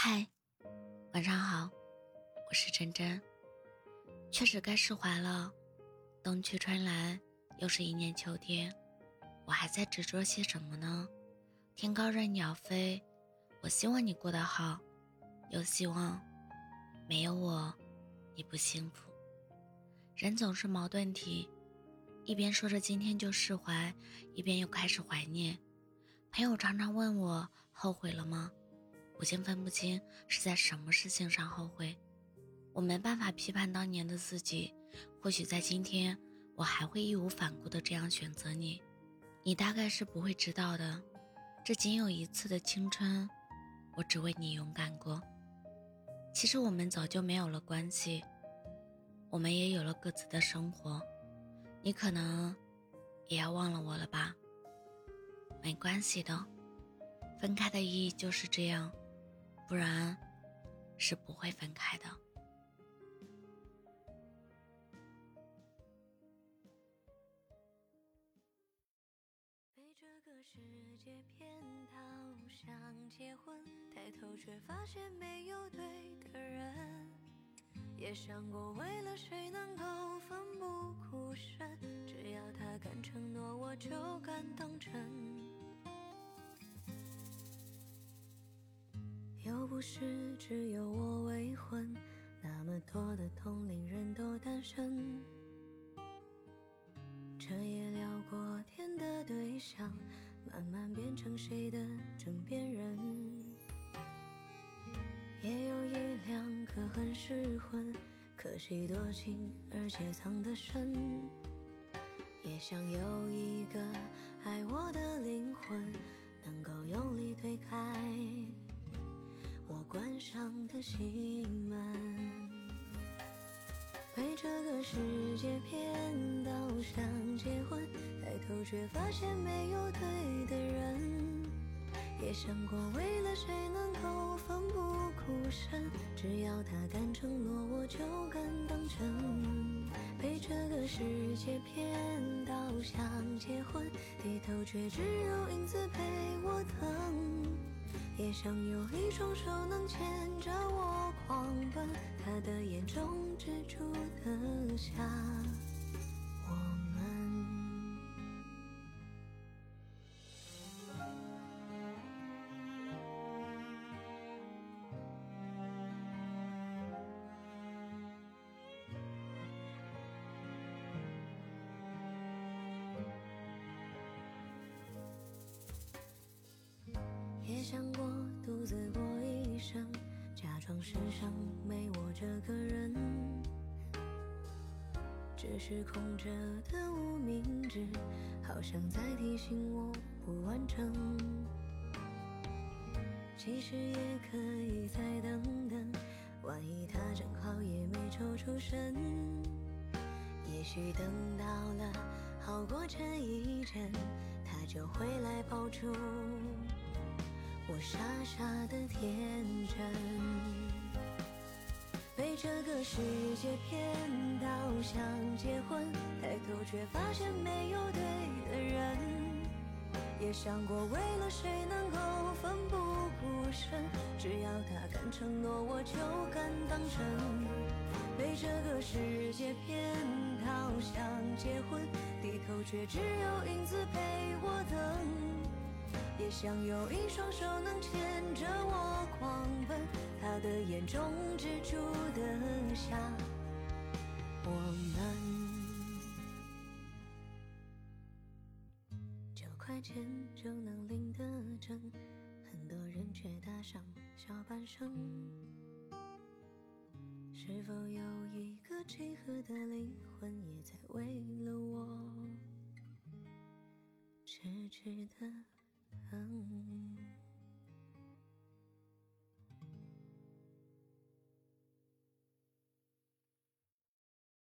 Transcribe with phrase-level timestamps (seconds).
[0.00, 0.24] 嗨，
[1.12, 1.68] 晚上好，
[2.48, 3.20] 我是真真。
[4.30, 5.52] 确实该释怀了，
[6.22, 7.18] 冬去春来，
[7.58, 8.72] 又是一年秋天，
[9.44, 11.08] 我还在执着些什么呢？
[11.74, 13.02] 天高任鸟飞，
[13.60, 14.78] 我希望你过得好，
[15.50, 16.24] 又希望
[17.08, 17.74] 没有我
[18.36, 19.10] 你不幸福。
[20.14, 21.50] 人总是矛盾体，
[22.24, 23.92] 一边说着今天就释怀，
[24.32, 25.58] 一边又开始怀念。
[26.30, 28.48] 朋友常常问我后悔了吗？
[29.18, 31.96] 我竟分不清是在什么事情上后悔。
[32.72, 34.72] 我没办法批判当年的自己，
[35.20, 36.16] 或许在今天，
[36.54, 38.80] 我还会义无反顾的这样选择你。
[39.42, 41.02] 你大概是不会知道的，
[41.64, 43.28] 这仅有一次的青春，
[43.96, 45.20] 我只为你勇敢过。
[46.32, 48.22] 其实我们早就没有了关系，
[49.30, 51.02] 我们也有了各自的生活。
[51.82, 52.54] 你可能
[53.26, 54.32] 也要忘了我了吧？
[55.60, 56.46] 没关系的，
[57.40, 58.92] 分开的意义就是这样。
[59.68, 60.16] 不然，
[60.96, 62.04] 是不会分开的。
[69.76, 70.56] 被这个世
[70.96, 71.60] 界骗
[71.92, 71.98] 到
[72.48, 73.62] 想结婚，
[73.94, 77.06] 抬头却发现没有对的人。
[77.94, 85.37] 也想过为了谁能够奋不顾身，只要他敢承诺，我就敢当真。
[89.78, 91.94] 不是只有我未婚，
[92.42, 95.22] 那么多的同龄人都单身。
[97.38, 99.88] 彻夜聊过天的对象，
[100.50, 101.78] 慢慢变成谁的
[102.18, 102.98] 枕边人。
[105.42, 105.92] 也有一
[106.26, 107.94] 两个很适婚，
[108.36, 110.92] 可惜多情而且藏得深。
[112.42, 113.80] 也想有一个
[114.42, 115.92] 爱我的灵魂，
[116.44, 117.94] 能够用力推开。
[120.18, 121.78] 上的心门，
[124.16, 124.96] 被这个世
[125.36, 126.50] 界骗到
[126.82, 127.80] 想结婚，
[128.20, 130.00] 抬头却发现没有对
[130.46, 131.46] 的人。
[132.20, 134.82] 也想过为了谁能够奋不
[135.24, 137.98] 顾身，只要他敢承诺，我就
[138.28, 139.88] 敢当真。
[140.20, 140.98] 被这个世
[141.36, 143.88] 界骗到想结婚，
[144.20, 146.02] 低头却只有影子陪
[146.42, 147.37] 我等。
[148.18, 150.00] 也想有一双手能牵
[150.40, 151.88] 着我狂奔，
[152.24, 153.00] 他的眼中
[153.38, 153.92] 只住
[154.24, 154.92] 的笑。
[180.34, 181.32] 假装世上
[181.66, 182.94] 没我这个人。
[185.36, 186.24] 只是空着
[186.70, 187.86] 的无名指，
[188.42, 189.92] 好像在提醒我
[190.24, 190.92] 不完整。
[193.36, 195.92] 其实也可以再等等，
[196.42, 198.94] 万一他正好也没抽出身。
[200.52, 201.06] 也许等
[201.38, 201.92] 到了
[202.40, 203.92] 好过这一阵，
[204.44, 205.92] 他就会来抱住。
[207.80, 209.08] 傻傻的天
[209.68, 209.76] 真，
[212.16, 212.96] 被这个世
[213.40, 213.94] 界骗
[214.40, 214.48] 到
[214.82, 215.00] 想
[215.36, 218.02] 结婚，抬头却发现没有对
[218.50, 218.98] 的人。
[220.20, 222.76] 也想过为了谁能够奋不
[223.20, 223.84] 顾身，
[224.18, 225.94] 只要他敢承诺，我就
[226.34, 226.98] 敢当真。
[228.18, 229.94] 被这个世界骗
[230.44, 231.00] 到想
[231.36, 231.80] 结婚，
[232.20, 235.47] 低头却只有影子陪我等。
[236.18, 239.80] 也想有一双手能牵着我狂奔，
[240.20, 241.00] 他的眼中
[241.36, 241.76] 只住
[242.14, 242.98] 得下
[244.44, 244.50] 我
[244.94, 244.98] 们。
[249.34, 251.24] 九块钱就能领的
[251.60, 251.80] 证，
[252.44, 253.80] 很多人却搭上
[254.16, 254.92] 小半生。
[257.32, 258.02] 是否有
[258.34, 261.86] 一个契合的灵魂，也在为了我
[264.24, 265.57] 痴痴的？
[266.12, 266.87] 嗯。